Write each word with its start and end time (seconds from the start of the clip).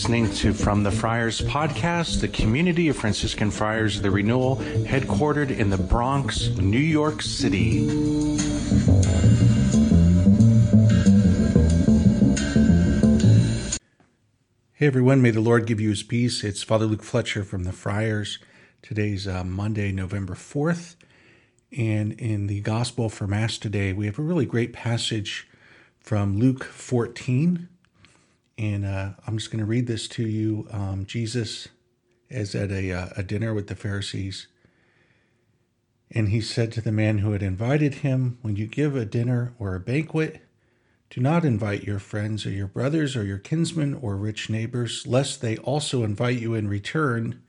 listening 0.00 0.32
to 0.32 0.54
From 0.54 0.82
the 0.82 0.90
Friars 0.90 1.42
podcast, 1.42 2.22
the 2.22 2.28
community 2.28 2.88
of 2.88 2.96
Franciscan 2.96 3.50
Friars 3.50 3.98
of 3.98 4.02
the 4.02 4.10
Renewal, 4.10 4.56
headquartered 4.56 5.50
in 5.50 5.68
the 5.68 5.76
Bronx, 5.76 6.48
New 6.56 6.78
York 6.78 7.20
City. 7.20 7.86
Hey 14.72 14.86
everyone, 14.86 15.20
may 15.20 15.32
the 15.32 15.42
Lord 15.42 15.66
give 15.66 15.82
you 15.82 15.90
his 15.90 16.02
peace. 16.02 16.44
It's 16.44 16.62
Father 16.62 16.86
Luke 16.86 17.02
Fletcher 17.02 17.44
from 17.44 17.64
the 17.64 17.72
Friars. 17.72 18.38
Today's 18.80 19.28
uh, 19.28 19.44
Monday, 19.44 19.92
November 19.92 20.32
4th. 20.32 20.96
And 21.76 22.14
in 22.14 22.46
the 22.46 22.60
Gospel 22.60 23.10
for 23.10 23.26
Mass 23.26 23.58
today, 23.58 23.92
we 23.92 24.06
have 24.06 24.18
a 24.18 24.22
really 24.22 24.46
great 24.46 24.72
passage 24.72 25.46
from 25.98 26.38
Luke 26.38 26.64
14. 26.64 27.68
And 28.60 28.84
uh, 28.84 29.12
I'm 29.26 29.38
just 29.38 29.50
going 29.50 29.60
to 29.60 29.64
read 29.64 29.86
this 29.86 30.06
to 30.08 30.22
you. 30.22 30.68
Um, 30.70 31.06
Jesus 31.06 31.68
is 32.28 32.54
at 32.54 32.70
a, 32.70 32.92
uh, 32.92 33.08
a 33.16 33.22
dinner 33.22 33.54
with 33.54 33.68
the 33.68 33.74
Pharisees. 33.74 34.48
And 36.10 36.28
he 36.28 36.42
said 36.42 36.70
to 36.72 36.82
the 36.82 36.92
man 36.92 37.18
who 37.18 37.32
had 37.32 37.42
invited 37.42 37.94
him, 37.94 38.36
When 38.42 38.56
you 38.56 38.66
give 38.66 38.94
a 38.94 39.06
dinner 39.06 39.54
or 39.58 39.74
a 39.74 39.80
banquet, 39.80 40.42
do 41.08 41.22
not 41.22 41.42
invite 41.42 41.84
your 41.84 41.98
friends 41.98 42.44
or 42.44 42.50
your 42.50 42.66
brothers 42.66 43.16
or 43.16 43.24
your 43.24 43.38
kinsmen 43.38 43.94
or 43.94 44.14
rich 44.14 44.50
neighbors, 44.50 45.06
lest 45.06 45.40
they 45.40 45.56
also 45.56 46.04
invite 46.04 46.38
you 46.38 46.52
in 46.52 46.68
return 46.68 47.40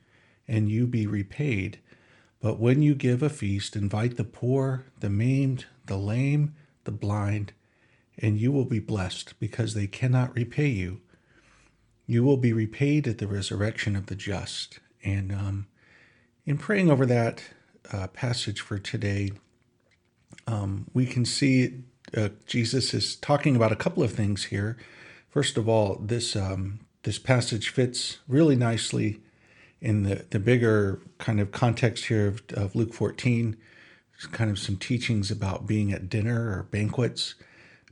and 0.48 0.70
you 0.70 0.88
be 0.88 1.06
repaid. 1.06 1.80
But 2.40 2.58
when 2.58 2.82
you 2.82 2.96
give 2.96 3.22
a 3.22 3.30
feast, 3.30 3.76
invite 3.76 4.16
the 4.16 4.24
poor, 4.24 4.86
the 5.02 5.10
maimed, 5.10 5.66
the 5.88 5.98
lame, 5.98 6.56
the 6.86 6.92
blind, 6.92 7.52
and 8.22 8.40
you 8.40 8.52
will 8.52 8.66
be 8.66 8.80
blessed 8.80 9.40
because 9.40 9.74
they 9.74 9.88
cannot 9.88 10.36
repay 10.36 10.68
you. 10.68 11.02
You 12.06 12.24
will 12.24 12.38
be 12.38 12.54
repaid 12.54 13.08
at 13.08 13.18
the 13.18 13.28
resurrection 13.28 13.96
of 13.96 14.08
the 14.08 14.16
just. 14.16 14.80
And 15.04 15.32
um, 15.32 15.68
in 16.46 16.58
praying 16.58 16.92
over 16.92 17.06
that 17.06 17.44
uh, 17.92 18.08
passage 18.08 18.62
for 18.62 18.78
today, 18.78 19.32
um, 20.48 20.88
we 20.94 21.06
can 21.06 21.26
see 21.26 21.84
uh, 22.16 22.30
Jesus 22.46 22.94
is 22.94 23.16
talking 23.16 23.56
about 23.56 23.72
a 23.72 23.78
couple 23.78 24.04
of 24.04 24.12
things 24.12 24.46
here. 24.46 24.78
First 25.30 25.58
of 25.58 25.70
all, 25.70 25.96
this 25.96 26.36
um, 26.36 26.80
this 27.04 27.18
passage 27.18 27.70
fits 27.70 28.20
really 28.28 28.56
nicely 28.56 29.22
in 29.82 30.04
the, 30.04 30.26
the 30.30 30.40
bigger 30.40 31.02
kind 31.18 31.40
of 31.40 31.52
context 31.52 32.06
here 32.06 32.28
of, 32.28 32.44
of 32.54 32.76
Luke 32.76 32.94
14. 32.94 33.58
There's 34.12 34.28
kind 34.28 34.52
of 34.52 34.60
some 34.60 34.78
teachings 34.78 35.32
about 35.32 35.66
being 35.66 35.92
at 35.92 36.10
dinner 36.10 36.52
or 36.52 36.64
banquets, 36.64 37.34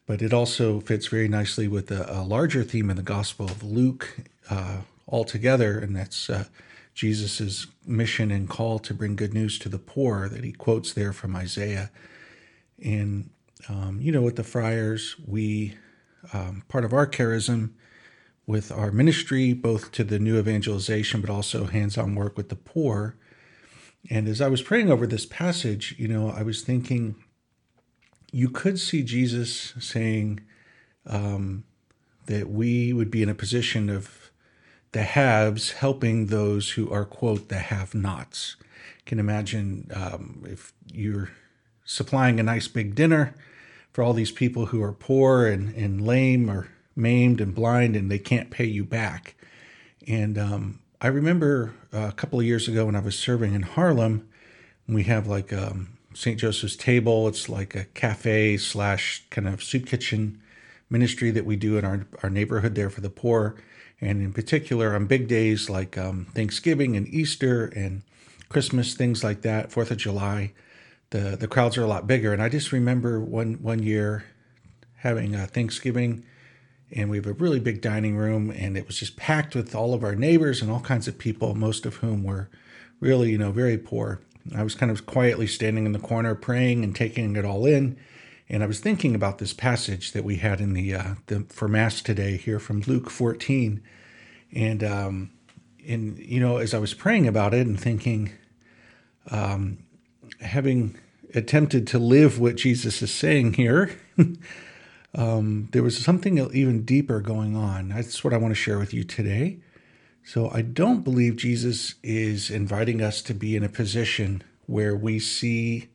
but 0.10 0.24
it 0.24 0.34
also 0.34 0.80
fits 0.80 1.06
very 1.06 1.28
nicely 1.28 1.68
with 1.68 1.92
a, 1.92 2.24
larger 2.24 2.64
theme 2.64 2.90
in 2.90 2.98
the 2.98 3.04
Gospel 3.04 3.46
of 3.46 3.62
Luke 3.62 4.18
uh, 4.50 4.78
altogether, 5.08 5.78
and 5.78 5.96
that's 5.96 6.32
uh, 6.32 6.46
Jesus' 6.96 7.68
mission 7.86 8.32
and 8.32 8.50
call 8.50 8.80
to 8.80 8.96
bring 8.96 9.16
good 9.16 9.36
news 9.36 9.60
to 9.60 9.70
the 9.70 9.78
poor 9.78 10.28
that 10.28 10.44
he 10.44 10.52
quotes 10.52 10.94
there 10.94 11.14
from 11.14 11.36
Isaiah. 11.36 11.92
And 12.84 13.30
um, 13.70 14.00
you 14.02 14.12
know, 14.12 14.24
with 14.24 14.36
the 14.36 14.44
friars, 14.44 15.16
we, 15.28 15.76
um, 16.34 16.64
part 16.68 16.86
of 16.86 16.92
our 16.92 17.06
charism 17.06 17.73
with 18.48 18.72
our 18.72 18.92
ministry, 18.92 19.54
both 19.54 19.92
to 19.92 20.04
the 20.04 20.18
new 20.18 20.40
evangelization, 20.40 21.22
but 21.22 21.30
also 21.30 21.66
hands 21.66 22.00
on 22.00 22.16
work 22.16 22.36
with 22.36 22.50
the 22.50 22.56
poor. 22.56 23.16
And 24.10 24.28
as 24.28 24.42
I 24.42 24.48
was 24.48 24.64
praying 24.64 24.90
over 24.90 25.06
this 25.06 25.28
passage, 25.28 25.94
you 26.00 26.08
know, 26.08 26.32
I 26.32 26.42
was 26.42 26.64
thinking 26.64 27.14
you 28.32 28.50
could 28.50 28.80
see 28.80 29.04
Jesus 29.04 29.74
saying 29.80 30.42
um, 31.06 31.64
that 32.28 32.50
we 32.50 32.94
would 32.94 33.10
be 33.10 33.23
in 33.23 33.30
a 33.30 33.36
position 33.36 33.90
of 33.90 34.32
the 34.92 35.04
haves 35.04 35.73
helping 35.73 36.28
those 36.28 36.72
who 36.72 36.89
are, 36.92 37.06
quote, 37.06 37.50
the 37.50 37.60
have 37.60 37.94
nots. 37.94 38.56
Can 39.06 39.20
imagine 39.20 39.89
um, 39.94 40.44
if 40.48 40.73
you're 40.92 41.32
supplying 41.86 42.39
a 42.39 42.44
nice 42.44 42.68
big 42.68 42.95
dinner 42.95 43.34
for 43.92 44.04
all 44.04 44.14
these 44.14 44.32
people 44.32 44.68
who 44.68 44.82
are 44.84 44.92
poor 44.92 45.48
and, 45.48 45.76
and 45.76 46.06
lame 46.06 46.50
or 46.50 46.68
maimed 46.95 47.42
and 47.42 47.56
blind 47.56 47.95
and 47.95 48.12
they 48.12 48.20
can't 48.20 48.52
pay 48.52 48.66
you 48.66 48.84
back. 48.84 49.36
And 50.08 50.38
um, 50.38 50.80
I 51.02 51.08
remember 51.08 51.73
a 51.92 52.12
couple 52.12 52.39
of 52.39 52.45
years 52.45 52.68
ago 52.68 52.86
when 52.86 52.95
I 52.95 53.00
was 53.00 53.18
serving 53.18 53.54
in 53.54 53.64
Harlem, 53.64 54.28
we 54.88 55.04
have 55.04 55.28
like 55.28 55.54
um, 55.54 55.98
St. 56.14 56.39
Joseph's 56.39 56.75
Table. 56.75 57.27
It's 57.27 57.49
like 57.49 57.75
a 57.75 57.86
cafe 57.86 58.58
slash 58.58 59.23
kind 59.30 59.47
of 59.47 59.64
soup 59.64 59.86
kitchen 59.86 60.42
ministry 60.89 61.31
that 61.31 61.45
we 61.45 61.55
do 61.55 61.77
in 61.77 61.86
our, 61.86 62.08
our 62.23 62.30
neighborhood 62.30 62.75
there 62.75 62.89
for 62.89 63.02
the 63.02 63.09
poor. 63.09 63.55
And 64.02 64.21
in 64.21 64.33
particular, 64.33 64.95
on 64.95 65.05
big 65.05 65.27
days 65.27 65.70
like 65.70 65.97
um, 65.97 66.27
Thanksgiving 66.33 66.95
and 66.95 67.08
Easter 67.08 67.65
and 67.65 68.02
Christmas, 68.47 68.93
things 68.93 69.23
like 69.23 69.42
that, 69.42 69.71
Fourth 69.71 69.92
of 69.92 69.97
July, 69.97 70.53
the 71.11 71.36
the 71.37 71.47
crowds 71.47 71.77
are 71.77 71.83
a 71.83 71.87
lot 71.87 72.08
bigger. 72.08 72.33
And 72.33 72.41
I 72.41 72.49
just 72.49 72.71
remember 72.71 73.20
one 73.20 73.55
one 73.55 73.83
year 73.83 74.26
having 74.97 75.36
a 75.36 75.47
Thanksgiving, 75.47 76.23
and 76.91 77.09
we 77.09 77.17
have 77.17 77.27
a 77.27 77.33
really 77.33 77.59
big 77.59 77.81
dining 77.81 78.15
room, 78.15 78.52
and 78.52 78.77
it 78.77 78.87
was 78.87 78.97
just 78.97 79.17
packed 79.17 79.55
with 79.55 79.76
all 79.76 79.93
of 79.93 80.03
our 80.03 80.15
neighbors 80.15 80.61
and 80.61 80.71
all 80.71 80.80
kinds 80.80 81.08
of 81.08 81.17
people, 81.17 81.55
most 81.55 81.86
of 81.86 81.95
whom 81.97 82.23
were 82.23 82.49
really 82.99 83.31
you 83.31 83.37
know 83.37 83.52
very 83.52 83.77
poor. 83.77 84.21
I 84.55 84.64
was 84.64 84.76
kind 84.76 84.92
of 84.92 85.05
quietly 85.05 85.48
standing 85.48 85.86
in 85.86 85.92
the 85.92 85.99
corner 85.99 86.36
praying 86.36 86.83
and 86.83 86.95
taking 86.95 87.36
it 87.36 87.45
all 87.45 87.65
in. 87.65 87.98
And 88.49 88.64
I 88.64 88.65
was 88.65 88.80
thinking 88.80 89.14
about 89.14 89.37
this 89.37 89.54
passage 89.54 90.11
that 90.14 90.23
we 90.23 90.37
had 90.37 90.60
in 90.60 90.73
the, 90.73 90.95
uh, 90.95 91.15
the 91.27 91.42
for 91.49 91.67
mass 91.67 92.02
today 92.02 92.36
here 92.36 92.59
from 92.59 92.82
Luke 92.82 93.09
14, 93.11 93.82
and 94.54 94.83
um, 94.83 95.32
and 95.88 96.17
you 96.17 96.39
know 96.39 96.58
as 96.58 96.73
I 96.73 96.80
was 96.80 96.95
praying 96.95 97.27
about 97.27 97.54
it 97.54 97.67
and 97.67 97.80
thinking, 97.80 98.32
um, 99.30 99.77
having 100.42 100.98
attempted 101.36 101.86
to 101.88 101.99
live 101.99 102.39
what 102.39 102.55
Jesus 102.55 103.04
is 103.04 103.14
saying 103.14 103.54
here, 103.54 103.92
um, 105.14 105.70
there 105.71 105.83
was 105.83 106.04
something 106.04 106.39
even 106.52 106.83
deeper 106.83 107.21
going 107.21 107.55
on. 107.55 107.89
That's 107.89 108.23
what 108.23 108.33
I 108.33 108.38
want 108.38 108.52
to 108.52 108.59
share 108.59 108.80
with 108.80 108.95
you 108.95 109.04
today. 109.04 109.59
So 110.32 110.52
I 110.54 110.62
don't 110.62 111.04
believe 111.04 111.38
Jesus 111.38 111.95
is 112.04 112.52
inviting 112.52 113.02
us 113.02 113.23
to 113.23 113.34
be 113.34 113.56
in 113.56 113.64
a 113.64 113.67
position 113.67 114.44
where 114.67 114.95
we 114.95 115.17
see 115.17 115.90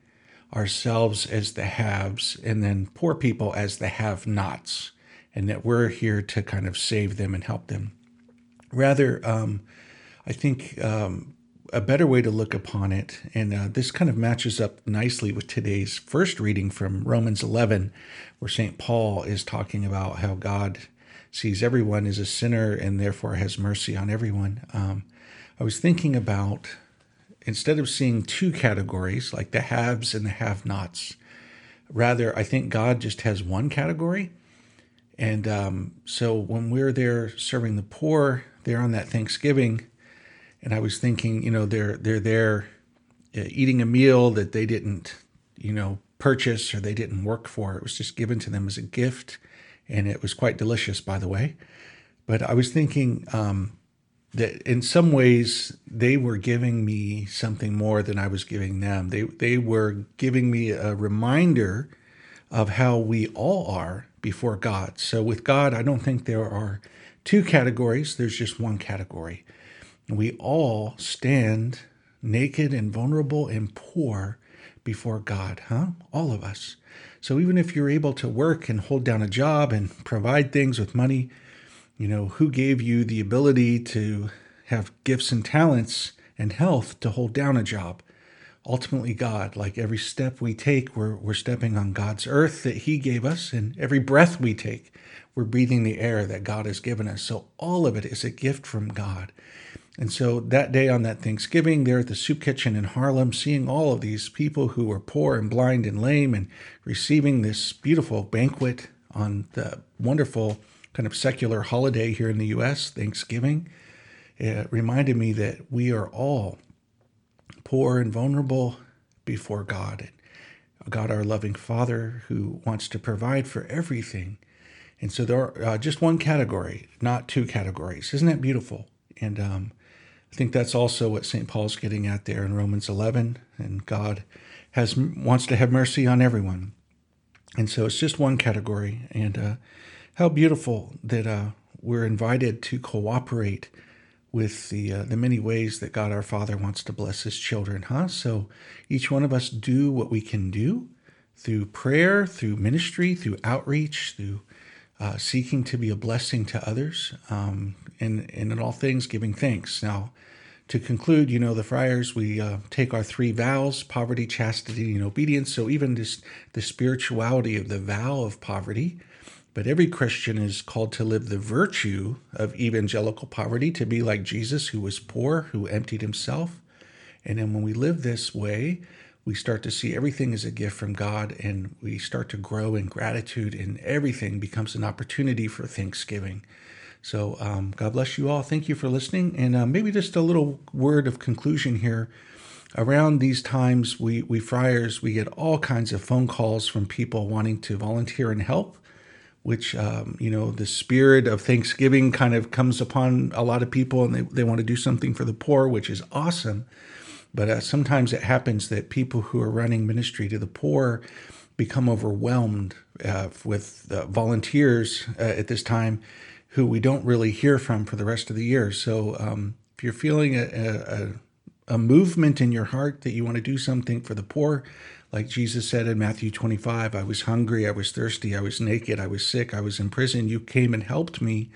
ourselves 0.52 1.24
as 1.24 1.52
the 1.52 1.62
haves 1.62 2.36
and 2.42 2.60
then 2.60 2.88
poor 2.94 3.14
people 3.14 3.54
as 3.54 3.78
the 3.78 3.86
have 3.86 4.26
nots, 4.26 4.90
and 5.36 5.48
that 5.48 5.64
we're 5.64 5.86
here 5.86 6.20
to 6.20 6.42
kind 6.42 6.66
of 6.66 6.76
save 6.76 7.16
them 7.16 7.32
and 7.32 7.44
help 7.44 7.68
them. 7.68 7.92
Rather, 8.72 9.20
um, 9.22 9.60
I 10.26 10.32
think 10.32 10.82
um, 10.82 11.34
a 11.72 11.80
better 11.80 12.04
way 12.04 12.20
to 12.20 12.30
look 12.32 12.54
upon 12.54 12.90
it, 12.90 13.20
and 13.34 13.54
uh, 13.54 13.68
this 13.70 13.92
kind 13.92 14.10
of 14.10 14.16
matches 14.16 14.60
up 14.60 14.84
nicely 14.84 15.30
with 15.30 15.46
today's 15.46 15.98
first 15.98 16.40
reading 16.40 16.70
from 16.70 17.04
Romans 17.04 17.44
11, 17.44 17.92
where 18.40 18.48
St. 18.48 18.78
Paul 18.78 19.22
is 19.22 19.44
talking 19.44 19.84
about 19.84 20.18
how 20.18 20.34
God 20.34 20.88
sees 21.34 21.62
everyone 21.62 22.06
as 22.06 22.18
a 22.18 22.24
sinner 22.24 22.72
and 22.72 23.00
therefore 23.00 23.34
has 23.34 23.58
mercy 23.58 23.96
on 23.96 24.08
everyone. 24.08 24.64
Um, 24.72 25.04
I 25.58 25.64
was 25.64 25.80
thinking 25.80 26.14
about 26.14 26.68
instead 27.42 27.78
of 27.78 27.88
seeing 27.88 28.22
two 28.22 28.52
categories 28.52 29.32
like 29.32 29.50
the 29.50 29.60
haves 29.60 30.14
and 30.14 30.24
the 30.24 30.30
have 30.30 30.64
nots, 30.64 31.16
rather, 31.90 32.36
I 32.38 32.44
think 32.44 32.68
God 32.68 33.00
just 33.00 33.22
has 33.22 33.42
one 33.42 33.68
category. 33.68 34.30
And 35.18 35.46
um, 35.48 35.94
so 36.04 36.34
when 36.34 36.70
we're 36.70 36.92
there 36.92 37.36
serving 37.36 37.76
the 37.76 37.82
poor, 37.82 38.44
there 38.62 38.80
on 38.80 38.92
that 38.92 39.08
Thanksgiving, 39.08 39.86
and 40.62 40.72
I 40.72 40.78
was 40.78 40.98
thinking, 40.98 41.42
you 41.42 41.50
know, 41.50 41.66
they're 41.66 41.96
they're 41.96 42.20
there 42.20 42.68
uh, 43.36 43.42
eating 43.48 43.82
a 43.82 43.86
meal 43.86 44.30
that 44.30 44.52
they 44.52 44.66
didn't, 44.66 45.14
you 45.56 45.72
know, 45.72 45.98
purchase 46.18 46.74
or 46.74 46.80
they 46.80 46.94
didn't 46.94 47.24
work 47.24 47.46
for. 47.48 47.76
It 47.76 47.82
was 47.82 47.98
just 47.98 48.16
given 48.16 48.38
to 48.40 48.50
them 48.50 48.66
as 48.66 48.78
a 48.78 48.82
gift, 48.82 49.38
and 49.88 50.08
it 50.08 50.22
was 50.22 50.34
quite 50.34 50.56
delicious, 50.56 51.00
by 51.00 51.18
the 51.18 51.28
way. 51.28 51.56
But 52.26 52.42
I 52.42 52.54
was 52.54 52.72
thinking 52.72 53.26
um, 53.32 53.76
that 54.32 54.62
in 54.62 54.82
some 54.82 55.12
ways 55.12 55.76
they 55.86 56.16
were 56.16 56.36
giving 56.36 56.84
me 56.84 57.26
something 57.26 57.74
more 57.74 58.02
than 58.02 58.18
I 58.18 58.26
was 58.26 58.44
giving 58.44 58.80
them. 58.80 59.10
They 59.10 59.22
they 59.22 59.58
were 59.58 60.04
giving 60.16 60.50
me 60.50 60.70
a 60.70 60.94
reminder 60.94 61.88
of 62.50 62.70
how 62.70 62.98
we 62.98 63.28
all 63.28 63.70
are 63.70 64.06
before 64.20 64.56
God. 64.56 64.98
So 64.98 65.22
with 65.22 65.44
God, 65.44 65.74
I 65.74 65.82
don't 65.82 66.00
think 66.00 66.24
there 66.24 66.48
are 66.48 66.80
two 67.24 67.42
categories. 67.42 68.16
There's 68.16 68.36
just 68.36 68.60
one 68.60 68.78
category. 68.78 69.44
We 70.08 70.32
all 70.38 70.94
stand 70.98 71.80
naked 72.22 72.72
and 72.72 72.92
vulnerable 72.92 73.48
and 73.48 73.74
poor 73.74 74.38
before 74.82 75.20
God, 75.20 75.62
huh? 75.68 75.88
All 76.12 76.32
of 76.32 76.44
us. 76.44 76.76
So 77.20 77.38
even 77.38 77.56
if 77.56 77.74
you're 77.74 77.90
able 77.90 78.12
to 78.14 78.28
work 78.28 78.68
and 78.68 78.80
hold 78.80 79.04
down 79.04 79.22
a 79.22 79.28
job 79.28 79.72
and 79.72 80.04
provide 80.04 80.52
things 80.52 80.78
with 80.78 80.94
money, 80.94 81.30
you 81.96 82.08
know, 82.08 82.26
who 82.26 82.50
gave 82.50 82.82
you 82.82 83.04
the 83.04 83.20
ability 83.20 83.80
to 83.80 84.30
have 84.66 84.92
gifts 85.04 85.32
and 85.32 85.44
talents 85.44 86.12
and 86.36 86.52
health 86.52 86.98
to 87.00 87.10
hold 87.10 87.32
down 87.32 87.56
a 87.56 87.62
job? 87.62 88.02
ultimately 88.66 89.14
God. 89.14 89.56
Like 89.56 89.78
every 89.78 89.98
step 89.98 90.40
we 90.40 90.54
take, 90.54 90.96
we're, 90.96 91.16
we're 91.16 91.34
stepping 91.34 91.76
on 91.76 91.92
God's 91.92 92.26
earth 92.26 92.62
that 92.62 92.78
He 92.78 92.98
gave 92.98 93.24
us, 93.24 93.52
and 93.52 93.78
every 93.78 93.98
breath 93.98 94.40
we 94.40 94.54
take, 94.54 94.92
we're 95.34 95.44
breathing 95.44 95.82
the 95.82 95.98
air 95.98 96.26
that 96.26 96.44
God 96.44 96.66
has 96.66 96.80
given 96.80 97.08
us. 97.08 97.22
So 97.22 97.46
all 97.58 97.86
of 97.86 97.96
it 97.96 98.04
is 98.04 98.24
a 98.24 98.30
gift 98.30 98.66
from 98.66 98.88
God. 98.88 99.32
And 99.96 100.12
so 100.12 100.40
that 100.40 100.72
day 100.72 100.88
on 100.88 101.02
that 101.02 101.20
Thanksgiving, 101.20 101.84
there 101.84 102.00
at 102.00 102.08
the 102.08 102.16
soup 102.16 102.40
kitchen 102.40 102.74
in 102.74 102.84
Harlem, 102.84 103.32
seeing 103.32 103.68
all 103.68 103.92
of 103.92 104.00
these 104.00 104.28
people 104.28 104.68
who 104.68 104.86
were 104.86 104.98
poor 104.98 105.36
and 105.36 105.48
blind 105.48 105.86
and 105.86 106.02
lame 106.02 106.34
and 106.34 106.48
receiving 106.84 107.42
this 107.42 107.72
beautiful 107.72 108.24
banquet 108.24 108.88
on 109.12 109.46
the 109.52 109.80
wonderful 110.00 110.58
kind 110.94 111.06
of 111.06 111.16
secular 111.16 111.62
holiday 111.62 112.12
here 112.12 112.28
in 112.28 112.38
the 112.38 112.46
U.S., 112.46 112.90
Thanksgiving, 112.90 113.68
it 114.36 114.66
reminded 114.70 115.16
me 115.16 115.32
that 115.32 115.70
we 115.70 115.92
are 115.92 116.08
all 116.08 116.58
poor 117.62 117.98
and 117.98 118.12
vulnerable 118.12 118.76
before 119.24 119.62
God. 119.62 120.10
God, 120.90 121.10
our 121.10 121.24
loving 121.24 121.54
Father, 121.54 122.24
who 122.28 122.60
wants 122.64 122.88
to 122.88 122.98
provide 122.98 123.48
for 123.48 123.64
everything. 123.66 124.38
And 125.00 125.12
so 125.12 125.24
there 125.24 125.38
are 125.38 125.64
uh, 125.64 125.78
just 125.78 126.02
one 126.02 126.18
category, 126.18 126.88
not 127.00 127.28
two 127.28 127.46
categories. 127.46 128.12
Isn't 128.12 128.28
that 128.28 128.40
beautiful? 128.40 128.86
And 129.20 129.40
um, 129.40 129.72
I 130.34 130.36
think 130.36 130.52
that's 130.52 130.74
also 130.74 131.08
what 131.08 131.24
St. 131.24 131.46
Paul's 131.46 131.76
getting 131.76 132.08
at 132.08 132.24
there 132.24 132.44
in 132.44 132.54
Romans 132.54 132.88
11. 132.88 133.38
And 133.56 133.86
God 133.86 134.24
has 134.72 134.96
wants 134.96 135.46
to 135.46 135.54
have 135.54 135.70
mercy 135.70 136.08
on 136.08 136.20
everyone. 136.20 136.72
And 137.56 137.70
so 137.70 137.86
it's 137.86 138.00
just 138.00 138.18
one 138.18 138.36
category. 138.36 139.02
And 139.12 139.38
uh, 139.38 139.54
how 140.14 140.28
beautiful 140.28 140.94
that 141.04 141.28
uh, 141.28 141.50
we're 141.80 142.04
invited 142.04 142.62
to 142.64 142.80
cooperate 142.80 143.68
with 144.32 144.70
the 144.70 144.92
uh, 144.92 145.02
the 145.04 145.16
many 145.16 145.38
ways 145.38 145.78
that 145.78 145.92
God 145.92 146.10
our 146.10 146.20
Father 146.20 146.56
wants 146.56 146.82
to 146.82 146.92
bless 146.92 147.22
His 147.22 147.38
children, 147.38 147.82
huh? 147.82 148.08
So 148.08 148.48
each 148.88 149.12
one 149.12 149.22
of 149.22 149.32
us 149.32 149.48
do 149.48 149.92
what 149.92 150.10
we 150.10 150.20
can 150.20 150.50
do 150.50 150.88
through 151.36 151.66
prayer, 151.66 152.26
through 152.26 152.56
ministry, 152.56 153.14
through 153.14 153.36
outreach, 153.44 154.14
through 154.16 154.40
uh, 155.00 155.16
seeking 155.16 155.64
to 155.64 155.76
be 155.76 155.90
a 155.90 155.96
blessing 155.96 156.44
to 156.46 156.68
others, 156.68 157.14
um, 157.30 157.74
and, 158.00 158.30
and 158.32 158.52
in 158.52 158.58
all 158.60 158.72
things 158.72 159.06
giving 159.06 159.34
thanks. 159.34 159.82
Now, 159.82 160.10
to 160.68 160.78
conclude, 160.78 161.30
you 161.30 161.38
know, 161.38 161.52
the 161.52 161.62
friars, 161.62 162.14
we 162.14 162.40
uh, 162.40 162.58
take 162.70 162.94
our 162.94 163.02
three 163.02 163.32
vows 163.32 163.82
poverty, 163.82 164.26
chastity, 164.26 164.94
and 164.94 165.04
obedience. 165.04 165.52
So, 165.52 165.68
even 165.68 165.94
this, 165.94 166.22
the 166.54 166.62
spirituality 166.62 167.56
of 167.56 167.68
the 167.68 167.78
vow 167.78 168.22
of 168.22 168.40
poverty 168.40 168.98
but 169.54 169.68
every 169.68 169.86
Christian 169.86 170.36
is 170.36 170.60
called 170.60 170.92
to 170.94 171.04
live 171.04 171.28
the 171.28 171.38
virtue 171.38 172.16
of 172.32 172.56
evangelical 172.56 173.28
poverty, 173.28 173.70
to 173.70 173.86
be 173.86 174.02
like 174.02 174.24
Jesus, 174.24 174.68
who 174.68 174.80
was 174.80 174.98
poor, 174.98 175.42
who 175.52 175.68
emptied 175.68 176.02
himself. 176.02 176.60
And 177.24 177.38
then 177.38 177.54
when 177.54 177.62
we 177.62 177.72
live 177.72 178.02
this 178.02 178.34
way, 178.34 178.80
we 179.24 179.34
start 179.34 179.62
to 179.62 179.70
see 179.70 179.96
everything 179.96 180.34
as 180.34 180.44
a 180.44 180.50
gift 180.50 180.76
from 180.76 180.92
God 180.92 181.34
and 181.40 181.74
we 181.80 181.98
start 181.98 182.28
to 182.30 182.36
grow 182.36 182.74
in 182.74 182.86
gratitude, 182.86 183.54
and 183.54 183.78
everything 183.80 184.38
becomes 184.38 184.74
an 184.74 184.84
opportunity 184.84 185.48
for 185.48 185.66
thanksgiving. 185.66 186.44
So, 187.00 187.36
um, 187.40 187.72
God 187.76 187.92
bless 187.94 188.16
you 188.16 188.28
all. 188.30 188.42
Thank 188.42 188.68
you 188.68 188.74
for 188.74 188.88
listening. 188.88 189.34
And 189.36 189.56
uh, 189.56 189.66
maybe 189.66 189.90
just 189.90 190.16
a 190.16 190.20
little 190.20 190.60
word 190.72 191.06
of 191.06 191.18
conclusion 191.18 191.80
here. 191.80 192.08
Around 192.76 193.18
these 193.18 193.42
times, 193.42 194.00
we, 194.00 194.22
we 194.22 194.40
friars, 194.40 195.00
we 195.00 195.12
get 195.12 195.28
all 195.28 195.58
kinds 195.58 195.92
of 195.92 196.02
phone 196.02 196.26
calls 196.26 196.66
from 196.66 196.86
people 196.86 197.28
wanting 197.28 197.60
to 197.62 197.76
volunteer 197.76 198.30
and 198.30 198.42
help 198.42 198.78
which 199.44 199.74
um, 199.76 200.16
you 200.18 200.30
know 200.30 200.50
the 200.50 200.66
spirit 200.66 201.28
of 201.28 201.40
thanksgiving 201.40 202.10
kind 202.10 202.34
of 202.34 202.50
comes 202.50 202.80
upon 202.80 203.30
a 203.34 203.42
lot 203.42 203.62
of 203.62 203.70
people 203.70 204.02
and 204.02 204.14
they, 204.14 204.22
they 204.22 204.42
want 204.42 204.56
to 204.56 204.64
do 204.64 204.74
something 204.74 205.14
for 205.14 205.24
the 205.24 205.34
poor 205.34 205.68
which 205.68 205.90
is 205.90 206.02
awesome 206.10 206.64
but 207.34 207.48
uh, 207.48 207.60
sometimes 207.60 208.12
it 208.12 208.22
happens 208.22 208.68
that 208.68 208.90
people 208.90 209.22
who 209.22 209.40
are 209.40 209.50
running 209.50 209.86
ministry 209.86 210.28
to 210.28 210.38
the 210.38 210.46
poor 210.46 211.02
become 211.56 211.88
overwhelmed 211.88 212.74
uh, 213.04 213.28
with 213.44 213.90
uh, 213.90 214.06
volunteers 214.06 215.06
uh, 215.18 215.22
at 215.22 215.48
this 215.48 215.62
time 215.62 216.00
who 216.48 216.64
we 216.64 216.80
don't 216.80 217.04
really 217.04 217.32
hear 217.32 217.58
from 217.58 217.84
for 217.84 217.96
the 217.96 218.04
rest 218.04 218.30
of 218.30 218.36
the 218.36 218.44
year 218.44 218.70
so 218.70 219.16
um, 219.18 219.54
if 219.76 219.84
you're 219.84 219.92
feeling 219.92 220.36
a, 220.36 221.12
a, 221.68 221.74
a 221.74 221.78
movement 221.78 222.40
in 222.40 222.52
your 222.52 222.64
heart 222.64 223.02
that 223.02 223.10
you 223.10 223.24
want 223.24 223.36
to 223.36 223.42
do 223.42 223.58
something 223.58 224.00
for 224.00 224.14
the 224.14 224.22
poor 224.22 224.62
like 225.14 225.28
Jesus 225.28 225.68
said 225.68 225.86
in 225.86 225.96
Matthew 225.96 226.32
25, 226.32 226.92
I 226.92 227.04
was 227.04 227.22
hungry, 227.22 227.68
I 227.68 227.70
was 227.70 227.92
thirsty, 227.92 228.34
I 228.34 228.40
was 228.40 228.60
naked, 228.60 228.98
I 228.98 229.06
was 229.06 229.24
sick, 229.24 229.54
I 229.54 229.60
was 229.60 229.78
in 229.78 229.88
prison. 229.88 230.26
You 230.26 230.40
came 230.40 230.74
and 230.74 230.82
helped 230.82 231.22
me. 231.22 231.50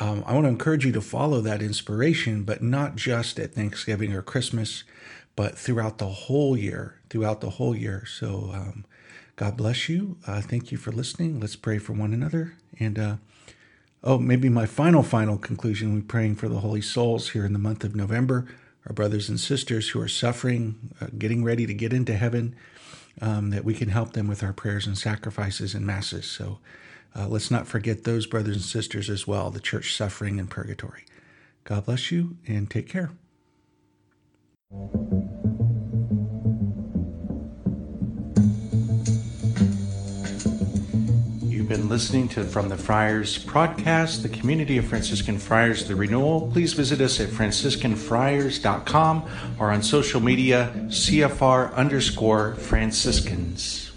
Um, 0.00 0.24
I 0.26 0.34
want 0.34 0.44
to 0.44 0.50
encourage 0.50 0.84
you 0.84 0.92
to 0.92 1.00
follow 1.00 1.40
that 1.40 1.62
inspiration, 1.62 2.42
but 2.42 2.62
not 2.62 2.96
just 2.96 3.38
at 3.38 3.54
Thanksgiving 3.54 4.12
or 4.12 4.22
Christmas, 4.22 4.82
but 5.36 5.56
throughout 5.56 5.98
the 5.98 6.08
whole 6.08 6.56
year, 6.56 7.00
throughout 7.10 7.40
the 7.40 7.50
whole 7.50 7.76
year. 7.76 8.04
So, 8.06 8.50
um, 8.52 8.84
God 9.36 9.56
bless 9.56 9.88
you. 9.88 10.16
Uh, 10.26 10.40
thank 10.40 10.70
you 10.70 10.78
for 10.78 10.92
listening. 10.92 11.40
Let's 11.40 11.56
pray 11.56 11.78
for 11.78 11.92
one 11.92 12.12
another. 12.12 12.54
And, 12.78 12.98
uh, 12.98 13.16
oh, 14.02 14.18
maybe 14.18 14.48
my 14.48 14.66
final, 14.66 15.02
final 15.02 15.38
conclusion 15.38 15.94
we're 15.94 16.02
praying 16.02 16.36
for 16.36 16.48
the 16.48 16.60
holy 16.60 16.82
souls 16.82 17.30
here 17.30 17.44
in 17.44 17.52
the 17.52 17.58
month 17.58 17.84
of 17.84 17.96
November, 17.96 18.46
our 18.86 18.92
brothers 18.92 19.28
and 19.28 19.40
sisters 19.40 19.90
who 19.90 20.00
are 20.00 20.08
suffering, 20.08 20.94
uh, 21.00 21.06
getting 21.18 21.42
ready 21.42 21.66
to 21.66 21.74
get 21.74 21.92
into 21.92 22.14
heaven 22.14 22.54
um, 23.20 23.50
that 23.50 23.64
we 23.64 23.74
can 23.74 23.88
help 23.88 24.12
them 24.12 24.26
with 24.26 24.42
our 24.42 24.52
prayers 24.52 24.86
and 24.86 24.98
sacrifices 24.98 25.74
and 25.74 25.86
masses. 25.86 26.26
So 26.26 26.58
uh, 27.14 27.28
let's 27.28 27.50
not 27.50 27.66
forget 27.66 28.04
those 28.04 28.26
brothers 28.26 28.56
and 28.56 28.64
sisters 28.64 29.08
as 29.08 29.26
well, 29.26 29.50
the 29.50 29.60
church 29.60 29.94
suffering 29.94 30.38
in 30.38 30.46
purgatory. 30.46 31.04
God 31.64 31.86
bless 31.86 32.10
you 32.10 32.36
and 32.46 32.70
take 32.70 32.88
care. 32.88 33.10
You've 41.42 41.68
been 41.68 41.88
listening 41.88 42.28
to 42.30 42.44
From 42.44 42.68
the 42.68 42.76
Friars 42.76 43.42
podcast, 43.44 44.22
the 44.22 44.28
community 44.28 44.76
of 44.76 44.84
Franciscan 44.84 45.38
Friars, 45.38 45.88
the 45.88 45.96
renewal. 45.96 46.50
Please 46.52 46.72
visit 46.72 47.00
us 47.00 47.20
at 47.20 47.28
franciscanfriars.com 47.28 49.24
or 49.58 49.70
on 49.70 49.82
social 49.82 50.20
media, 50.20 50.72
CFR 50.88 51.72
underscore 51.74 52.56
Franciscans. 52.56 53.92